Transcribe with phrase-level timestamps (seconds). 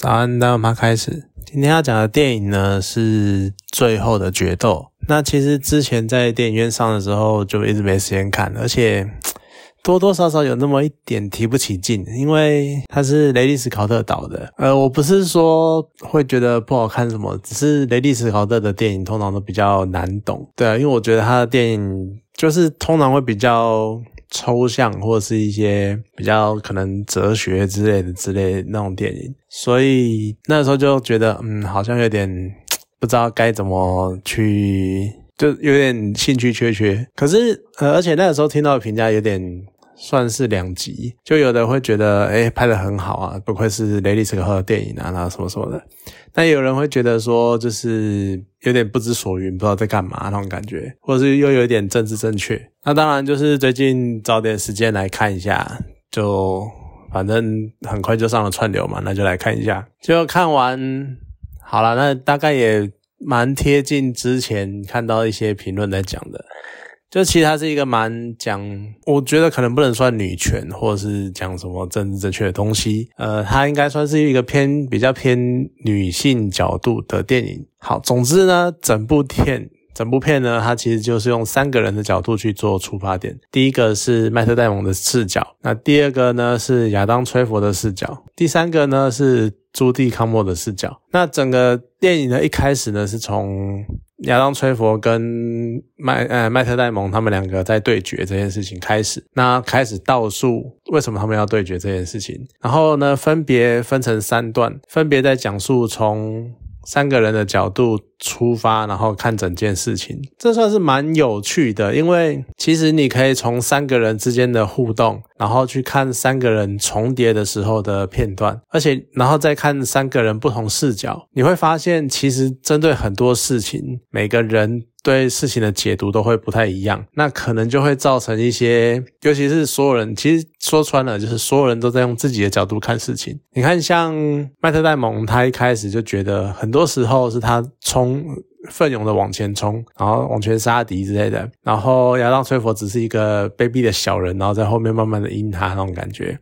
[0.00, 1.24] 早安，大家马开始。
[1.44, 4.86] 今天要讲的电影呢是《最后的决斗》。
[5.06, 9.06] 那其实之前在电影院上的时候就一直没时间看，而且
[9.84, 14.50] 多多少少有那么一点提不起劲，因为它是雷利斯考特导的。
[14.56, 20.50] 呃，我不是说会觉得不好看什么，只是雷利斯考特的电影通常都比较难懂。
[20.56, 24.00] 对啊，因为我觉得他的电影就是通常会比较。
[24.30, 32.28] 抽象或者是一些比较可能哲学之类的之类那种电影，所以那时候就觉得，嗯，好像有点
[33.00, 37.06] 不知道该怎么去，就有点兴趣缺缺。
[37.16, 39.42] 可是，而且那个时候听到的评价有点
[39.96, 45.82] 算是两极，就有的会觉得，哎，拍的很好啊，不愧是雷利斯科特的电影啊，然后什么什么的。
[46.32, 52.70] 但有人会觉得说，就是有点不知所云，不知道在干嘛那种感觉，或者是又有点政治正确。
[52.84, 55.78] 那当然就是最近找点时间来看一下，
[56.10, 56.66] 就
[57.12, 59.86] 反正很快就上了串流嘛，那就来看一下。
[60.00, 61.16] 就看完
[61.62, 66.44] 好了，那大概也蛮贴近之前看到一些评论在讲的。
[67.10, 68.64] 就其实它是一个蛮讲，
[69.04, 73.08] 我觉得可能不能算女权，或者是讲什么政治正确的东西。
[73.16, 75.36] 呃，它应该算是一个偏比较偏
[75.84, 77.66] 女性角度的电影。
[77.78, 83.36] 好，总之呢，整部片整部片呢，它其实就是用三个人的角度去做出发点。
[83.50, 91.00] 第一个是麦特戴蒙的视角，那第二个呢是亚当崔佛的视角，第三个呢是朱蒂康莫的视角。
[91.10, 93.84] 那整个电影呢一开始呢是从。
[94.20, 95.20] 亚当·崔佛跟
[95.96, 106.52] 麦呃麦特戴蒙他们两个在对决这件事情开始，那开始倒数为什么他们要对决这件事情，然后呢分别分成三段，分别在讲述从。
[106.86, 111.94] 三个人的角度出发，然后看整件事情，这算是蛮有趣的。
[111.94, 124.84] 因为其实你可以从三个人之间的互动，然后去看三个人重叠的时候的片段，而且然后再看三个人不同视角，你会发现其实针对很多事情，每个人。
[125.02, 133.34] 对事情的解读都会不太一样，那可能就会造成一些，尤其是所有人，其实说穿了就是所有人都在用自己的角度看事情。
[133.54, 134.14] 你看，像
[134.60, 138.09] 麦特戴蒙，他一开始就觉得很多时候是他冲
[138.70, 146.38] 奋勇的往前冲，然后往前杀敌之类的，然后亚当·崔佛只是一个卑鄙的小人，然后在后面慢慢的阴他那种感觉。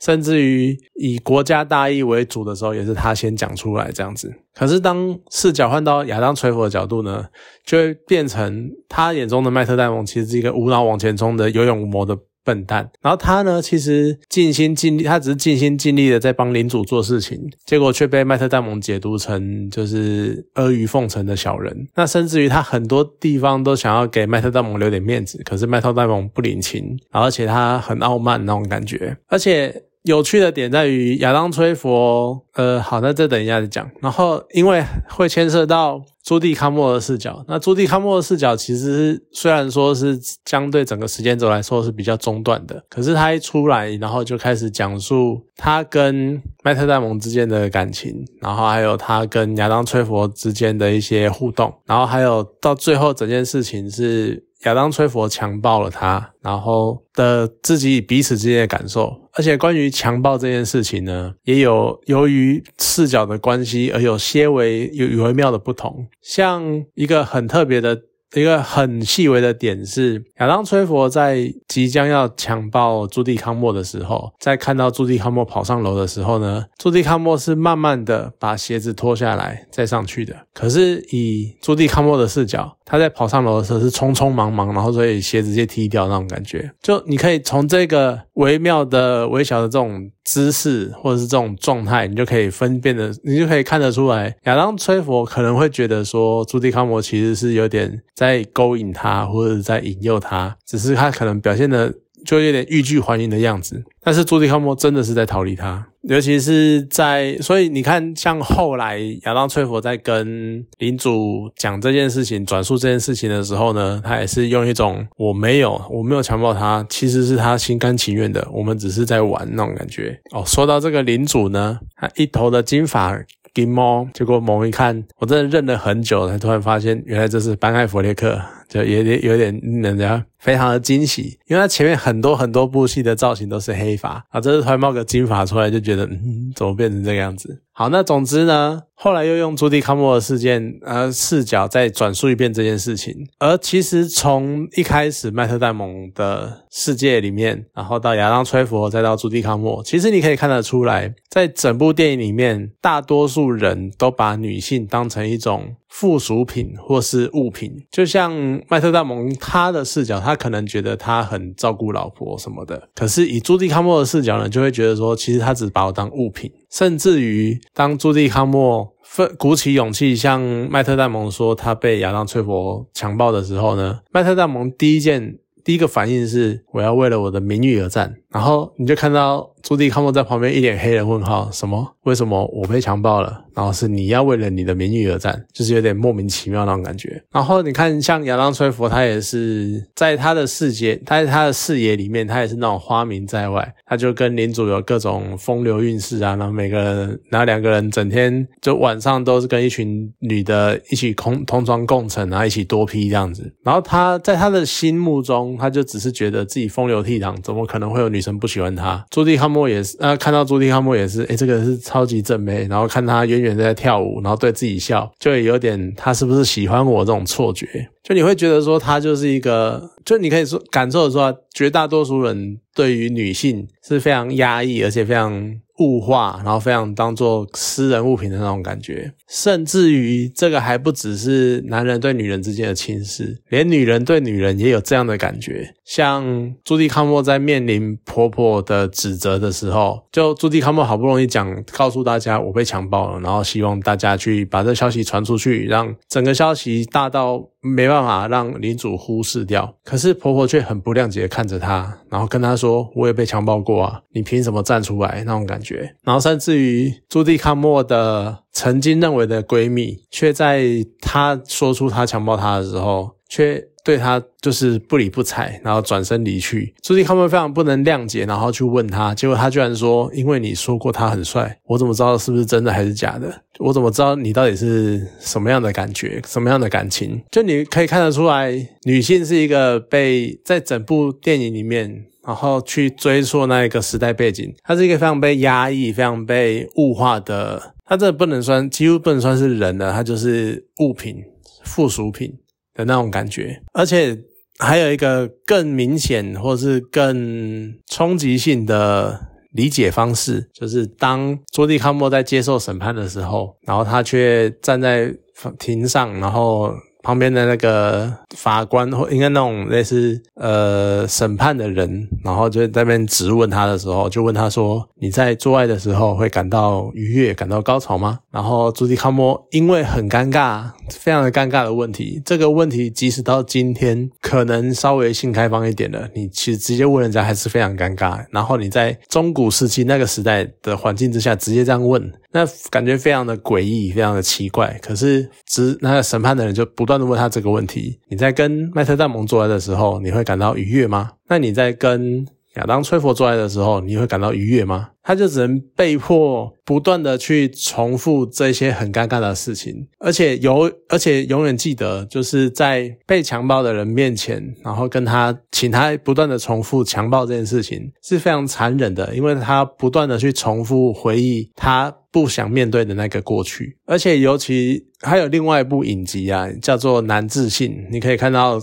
[0.00, 4.32] 甚至于以国家大义为主的时候，也是他先讲出来这样子。
[4.54, 7.26] 可是当视角换到亚当·崔佛的角度呢，
[7.66, 12.16] 就会变成他眼中的麦特戴蒙其实是一个无脑往前冲的有勇无谋的
[12.50, 12.90] 笨蛋。
[13.00, 21.86] 然后他呢，其实尽心尽力，他只是尽心尽力的在帮领主做事情，结果却被麦特戴蒙解读成就是阿谀奉承的小人。
[21.94, 29.84] 那甚至于他很多地方都想要给麦特戴蒙留点面子，可是麦特戴蒙不领情，而且他很傲慢那种感觉，而且。
[30.02, 33.90] 有趣的点在于亚当·崔佛，呃，好，那再等一下再讲。
[34.00, 54.49] 然后，因为会牵涉到朱蒂·康莫的视角，那朱蒂·康莫的视角其实是虽然说是相对整个时间轴来说是比较中断的，可是他一出来，然后就开始讲述他跟麦特戴蒙之间的感情，然后还有他跟亚当·崔佛之间的一些互动，然后还有到最后整件事情是。
[54.64, 68.02] 亚当·崔佛强暴了他，然后的自己彼此之间的感受，而且关于强暴这件事情呢，也有由于视角的关系而有些微有微妙的不同，像一个很特别的。
[68.34, 80.36] 一个很细微的点是，亚当·崔佛在即将要强暴朱蒂·康莫的时候，在看到朱蒂·康莫跑上楼的时候呢，朱蒂·康莫是慢慢的把鞋子脱下来再上去的。
[80.54, 86.70] 可是以朱蒂·康莫的视角，他在跑上楼的时候是匆匆忙忙，然后所以鞋子直接踢掉那种感觉。
[86.80, 90.10] 就你可以从这个微妙的、微小的这种。
[90.24, 101.94] 姿势或者是这种状态，你就可以分辨的，你就可以看得出来，亚当崔佛可能会觉得说，朱迪康摩其实是有点在勾引他，或者在引诱他，只是他可能表现的。
[102.22, 120.18] 就有点欲拒还迎的样子，但是朱迪康摩真的是在逃离他，尤其是在，所以你看，像后来亚当崔佛在跟领主讲这件事情、转述这件事情的时候呢，他也是用一种我没有，我没有强暴他，其实是他心甘情愿的，我们只是在玩那种感觉。
[120.32, 123.14] 哦，说到这个领主呢，他一头的金发
[123.52, 128.40] 金毛，结果猛一看，我真的认了很久，才突然发现原来这是班艾弗列克。
[128.70, 137.62] 就有点有点令人家非常的惊喜，因为他前面很多很多部戏的造型都是黑发啊，这次突然冒个金发出来，就觉得嗯，怎么变成这个样子？
[137.72, 155.74] 好，那总之呢，后来又用朱迪康莫的事件呃视角再转述一遍这件事情，而其实从一开始麦特戴蒙的世界里面，然后到亚当崔佛，再到朱迪康莫，其实你可以看得出来，在整部电影里面，大多数人都把女性当成一种。
[155.90, 158.32] 附属品或是物品，就像
[158.68, 162.88] 麦特戴蒙他的视角，他可能觉得他很照顾老婆什么的。
[162.94, 166.50] 可是以朱迪康莫的视角呢，就会觉得说，其实他只把我当物品。
[166.70, 178.14] 甚至于当朱迪康莫奋鼓起勇气向麦特戴蒙说他被亚当崔佛强暴的时候呢，麦特戴蒙第一件第一个反应是我要为了我的名誉而战。
[178.30, 181.96] 然后你就看到朱迪康莫在旁边一脸黑人问号，什么？
[182.04, 183.44] 为什么我被强暴了？
[183.54, 187.22] 然后是你要为了你的名誉而战，就是有点莫名其妙那种感觉。
[187.30, 196.36] 然后你看，像亚当崔佛，他也是在他的世界，他在他的视野里面，他也是那种花名在外，他就跟领主有各种风流韵事啊。
[196.36, 203.52] 然后每个人，然后两个人整天就晚上都是跟一群女的一起同同床共枕，然后一起多批这样子。
[203.62, 208.19] 然后他在他的心目中，他就只是觉得自己风流倜傥，怎么可能会有女？
[208.20, 217.66] 女生不喜欢他，朱迪汉莫也是，呃，看到朱迪汉莫也是，诶，这个是超级正妹，然后看他远远在跳舞，然后对自己笑，就有点他是不是喜欢我这种错觉，
[218.04, 225.54] 就你会觉得说他就是一个，就你可以说感受说，绝大多数人对于女性是非常压抑，而且非常。
[225.80, 235.74] 物化，然后非常当做私人物品的那种感觉，甚至于这个还不只是男人对女人之间的轻视，连女人对女人也有这样的感觉。
[235.84, 247.50] 像朱迪康莫在面临婆婆的指责的时候，就朱迪康莫好不容易讲告诉大家我被强暴了，然后希望大家去把这消息传出去，让整个消息大到。
[247.62, 255.94] 没办法让领主忽视掉，可是婆婆却很不谅解看着她，然后跟她说：“我也被强暴过啊，你凭什么站出来？”那种感觉。
[256.02, 260.64] 然后甚至于朱迪康莫的曾经认为的闺蜜，却在
[261.00, 263.70] 她说出她强暴她的时候，却。
[263.90, 266.72] 对他就是不理不睬，然后转身离去。
[266.80, 273.42] 朱迪康莫非常不能谅解，然后去问他，结果他居然说：“因为你说过他很帅，我怎么知道是不是真的还是假的？
[273.58, 277.20] 我怎么知道你到底是什么样的感觉，什么样的感情？
[277.32, 278.52] 就你可以看得出来，
[278.84, 287.74] 女性是一个被在整部电影里面，然后去追溯那一个时代背景，她是一个非常被压抑、非常被物化的。
[287.84, 291.16] 她这不能算，几乎不能算是人了，她就是物品、
[291.64, 292.32] 附属品。
[292.74, 294.16] 的那种感觉，而且
[294.58, 299.20] 还有一个更明显或是更冲击性的
[299.52, 305.14] 理解方式，就是当朱迪康莫在接受审判的时候，然后他却站在
[305.58, 306.72] 庭上，然后。
[307.02, 328.24] 旁边的那个法官或应该那种类似呃审判的人，然后就在那边质问他的时候，就问他说：“你在做爱的时候会感到愉悦、感到高潮吗？”然后朱迪康莫因为很尴尬，非常的尴尬的问题，这个问题即使到今天可能稍微性开放一点了，你其实直接问人家还是非常尴尬。
[328.30, 332.10] 然后你在中古时期那个时代的环境之下直接这样问。
[332.32, 334.78] 那感觉非常的诡异，非常的奇怪。
[334.80, 341.12] 可是，只那个审判的人就不断的问他这个问题：你在跟麦特戴蒙做爱的时候，你会感到愉悦吗？
[341.26, 342.26] 那你在跟
[342.56, 344.90] 亚当崔佛做爱的时候，你会感到愉悦吗？
[345.02, 368.60] 他就只能被迫不断的去重复这些很尴尬的事情，而且有，而且永远记得，就是在被强暴的人面前，然后跟他请他不断的重复强暴这件事情是非常残忍的，因为他不断的去重复回忆他不想面对的那个过去，而且尤其还有另外一部影集啊，叫做《难自信》，你可以看到。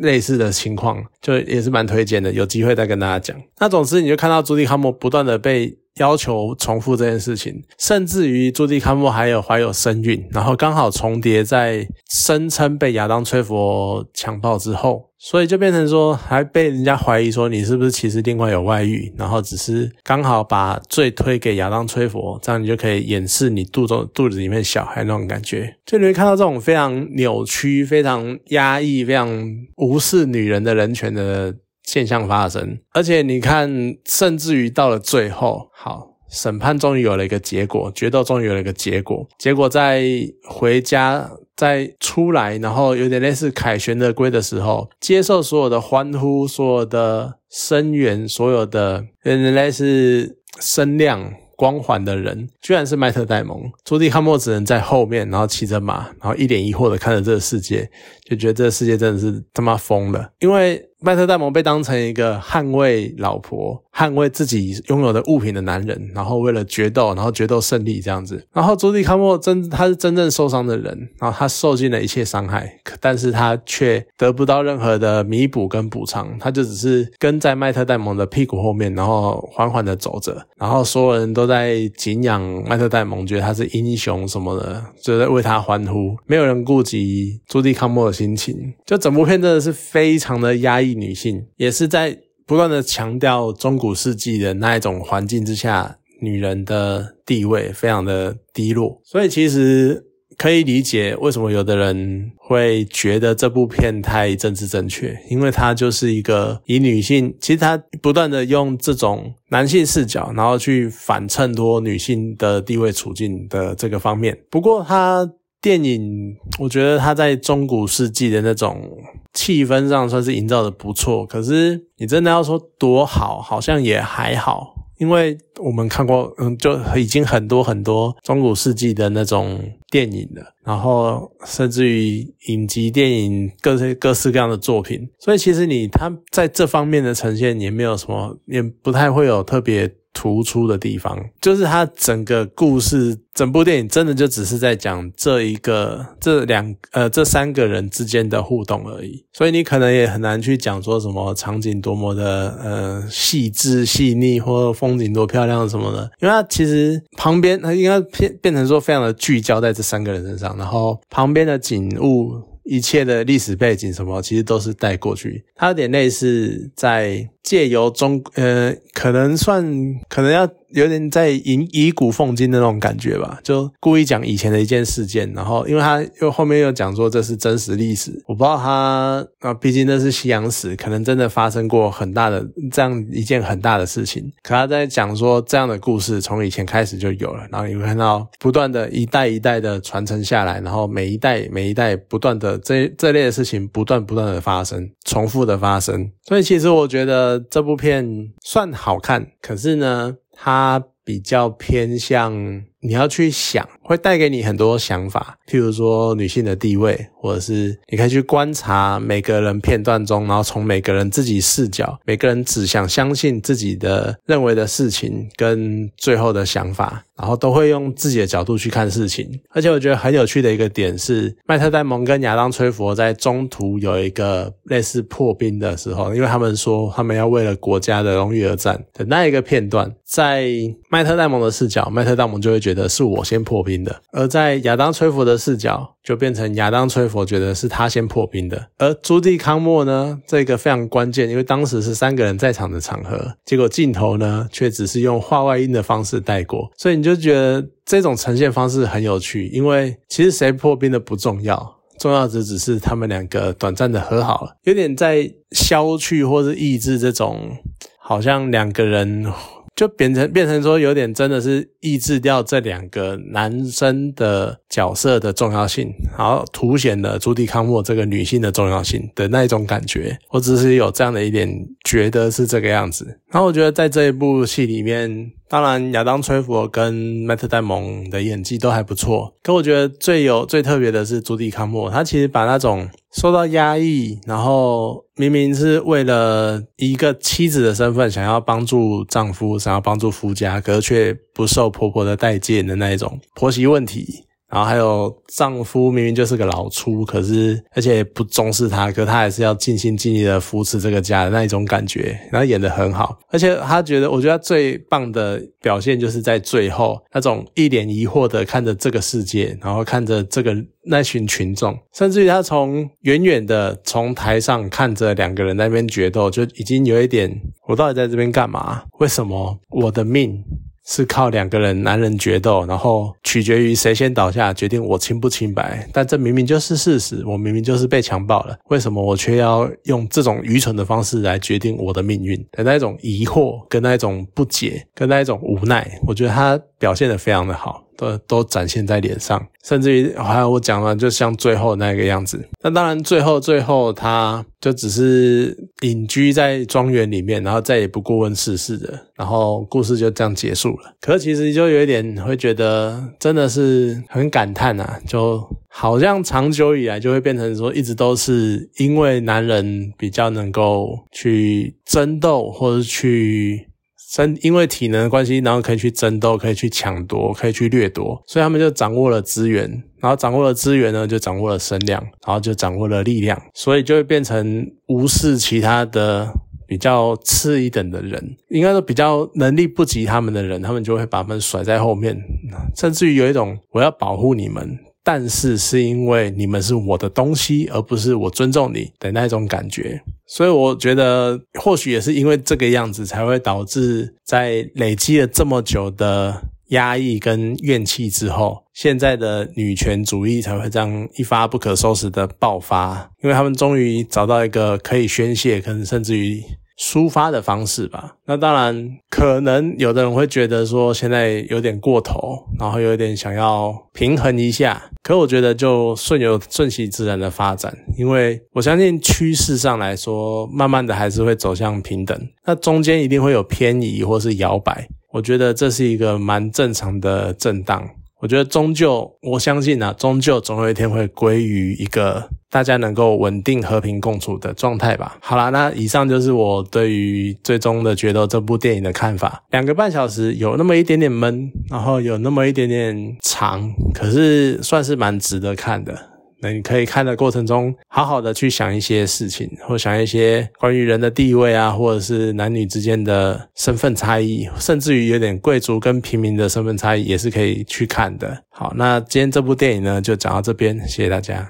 [0.00, 3.40] 类似的情况，就也是蛮推荐的，有机会再跟大家讲。
[3.58, 5.78] 那总之，你就看到朱迪康姆不断的被。
[5.96, 25.76] 要求重复这件事情，甚至于朱迪康莫还有怀有身孕，然后刚好重叠在声称被亚当崔佛强暴之后，所以就变成说还被人家怀疑说你是不是其实另外有外遇，然后只是刚好把罪推给亚当崔佛，这样你就可以掩饰你肚中肚子里面小孩那种感觉。
[25.84, 29.28] 就你会看到这种非常扭曲、非常压抑、非常
[29.76, 31.54] 无视女人的人权的。
[31.92, 33.68] 现象发生，而且你看，
[34.04, 39.26] 甚至于到了最后，好，审判终于有了一个结果，决斗终于有了一个结果。
[39.40, 40.04] 结果在
[40.48, 51.32] 回家，在出来，然后有点类似凯旋的归的时候，接受所有的欢呼，所有的声援，所有的有点类似声量。
[51.56, 53.60] 光环的人，居然是麦特戴蒙。
[53.84, 57.86] 朱迪康莫只能在后面，然后骑着马，然后一脸疑惑的看着这个世界，
[58.24, 60.80] 就觉得这个世界真的是他妈疯了，因为。
[61.02, 68.46] 麦特戴蒙被当成一个捍卫老婆、捍卫自己拥有的物品的男人，然后为了决斗，然后决斗胜利这样子。
[68.52, 88.74] 然后朱迪康莫真他是真正受伤的人，然后他受尽了一切伤害，但是他却得不到任何的弥补跟补偿，他就只是跟在麦特戴蒙的屁股后面，然后缓缓的走着，然后所有人都在敬仰麦特戴蒙，觉得他是英雄什么的，就在为他欢呼，没有人顾及朱迪康莫的心情。
[88.84, 90.89] 就整部片真的是非常的压抑。
[90.94, 100.04] 女性也是在不断的强调中古世纪的那一种环境之下，女人的地位非常的低落，所以其实
[100.36, 114.38] 可以理解为什么有的人会觉得这部片太政治正确，因为它就是一个以女性，其实它不断的用这种男性视角，然后去反衬托女性的地位处境的这个方面。
[114.50, 115.30] 不过它。
[115.60, 118.90] 电影，我觉得它在中古世纪的那种
[119.34, 121.26] 气氛上算是营造的不错。
[121.26, 139.94] 可是你真的要说多好，好像也还好，因为我们看过，嗯，就已经很多很多中古世纪的那种电影了，然后甚至于影集电影各式各式各样的作品，所以其实你它在这方面的呈现也没有什么，也不太会有特别。
[140.12, 141.18] 突出的地方。
[141.40, 162.49] 就是它整个故事，整部电影真的就只是在讲这一个、这两呃这三个人之间的互动而已，所以你可能也很难去讲说什么场景多么的呃细致细腻，或者风景多漂亮什么的，因为它其实旁边它应该变变成说非常的聚焦在这三个人身上，然后旁边的景物。
[162.70, 165.44] 一切的历史背景什么，其实都是带过去。
[165.56, 169.64] 它有点类似在借由中，呃，可能算
[170.08, 170.48] 可能要。
[170.72, 184.30] 有点在以以古讽今的那种感觉吧，就故意讲以前的一件事件，然后因为他又后面又讲说这是真实历史，我不知道他啊，毕竟那是西洋史，可能真的发生过很大的这样一件很大的事情。
[184.42, 196.10] 可他在讲说这样的故事从以前开始就有了，然后你会看到不断的一代一代的传承下来，然后每一代每一代不断的这这类的事情不断不断的发生，重复的发生。
[196.26, 200.16] 所以其实我觉得这部片算好看，可是呢。
[200.42, 217.04] 它比较偏向你要去想，会带给你很多想法，譬如说女性的地位，或者是你可以去观察每个人片段中，然后从每个人自己视角，每个人只想相信自己的认为的事情跟最后的想法。
[217.20, 230.50] 然后都会用自己的角度去看事情，而且我觉得很有趣的一个点是，麦特戴蒙跟亚当崔佛在中途有一个类似破冰的时候，因为他们说他们要为了国家的荣誉而战的那一个片段，在
[230.88, 238.68] 麦特戴蒙的视角，麦特戴蒙就会觉觉得是我先破冰的；而在亚当崔佛的视角，就变成亚当崔佛觉得是他先破冰的。
[238.78, 247.10] 而朱棣康莫呢，这个非常关键，因为当时是三个人在场的场合，结果镜头呢却只是用画外音的方式带过，所以你。
[247.10, 257.56] 就觉得这种呈现方式很有趣，因为其实谁破冰的不重要，重要的只是他们两个短暂的和好了，有点在消去或是抑制这种
[257.98, 259.26] 好像两个人。
[259.74, 270.18] 就变成变成说有点真的是抑制掉这两个男生的角色的重要性，然后凸显了朱迪康莫这个女性的重要性的那一种感觉。
[270.30, 271.48] 我只是有这样的一点
[271.84, 273.18] 觉得是这个样子。
[273.30, 282.88] 然后我觉得在这一部戏里面，当然亚当崔佛跟麦特戴蒙的演技都还不错，可我觉得最有最特别的是朱迪康莫，他其实把那种。
[283.12, 294.26] 受到压抑，然后明明是为了一个妻子的身份，想要帮助丈夫，想要帮助夫家，可是却不受婆婆的待见的那一种婆媳问题。
[294.50, 303.18] 然后还有丈夫明明就是个老粗，可是而且不重视她，可他还是要尽心尽力的扶持这个家的那一种感觉，然后演得很好。
[303.30, 310.52] 而且他觉得，我觉得最棒的表现就是在最后那种一脸疑惑的看着这个世界，然后看着这个
[310.84, 318.82] 那群群众，甚至于他从远远的从台上看着两个人那边决斗，就已经有一点，我到底在这边干嘛？
[318.98, 320.42] 为什么我的命？
[320.90, 325.88] 是靠两个人男人决斗，然后取决于谁先倒下，决定我清不清白。
[325.92, 332.36] 但这明明就是事实，我明明就是被强暴了，为什么我却要用这种愚蠢的方式来决定我的命运？
[332.50, 337.84] 的那种疑惑，跟那一种不解，跟那一种无奈，我觉得他表现的非常的好。
[338.00, 342.42] 都都展现在脸上，甚至于还有我讲了，就像最后那个样子。
[342.62, 350.94] 那当然，最后最后他就只是隐居在庄园里面，然后再也不过问世事的，然后故事就这样结束了。
[351.02, 363.66] 可是其实就有一点会觉得，真的是很感叹啊，就好像长久以来就会变成说，一直都是因为男人比较能够去争斗，或者去。
[364.10, 376.32] 争，因为体能的关系，然后可以去争斗，可以去抢夺，可以去掠夺，所以他们就掌握了资源，然后掌握了资源呢，就掌握了声量，然后就掌握了力量，所以就会变成无视其他的
[376.66, 382.20] 比较次一等的人，应该说比较能力不及他们的人，他们就会把他们甩在后面，
[382.76, 384.78] 甚至于有一种我要保护你们。
[385.12, 406.40] 但是是因为你们是我的东西，而不是我尊重你的那种感觉，所以我觉得或许也是因为这个样子，才会导致在累积了这么久的压抑跟怨气之后，现在的女权主义才会这样一发不可收拾的爆发，因为他们终于找到一个可以宣泄，可能甚至于。
[406.80, 414.82] 抒发的方式吧，那当然可能有的人会觉得说现在有点过头，然后有点想要平衡一下。
[415.02, 422.18] 可我觉得就顺有顺其自然的发展，因为我相信趋势上来说，慢慢的还是会走向平等。
[422.46, 427.86] 那中间一定会有偏移或是摇摆，我觉得这是一个蛮正常的震荡。
[428.22, 435.16] 我觉得终究，我相信啊，终究总有一天会归于一个大家能够稳定和平共处的状态吧。
[435.20, 439.42] 好啦，那以上就是我对于最终的决斗这部电影的看法。
[439.50, 446.10] 两个半小时有那么一点点闷，然后有那么一点点长，可是算是蛮值得看的。
[446.42, 458.42] 那你可以看的过程中，好好的去想一些事情，或想一些关于人的地位啊，或者是男女之间的身份差异，甚至于有点贵族跟平民的身份差异，也是可以去看的。
[458.48, 461.46] 好，那今天这部电影呢，就讲到这边，谢谢大家。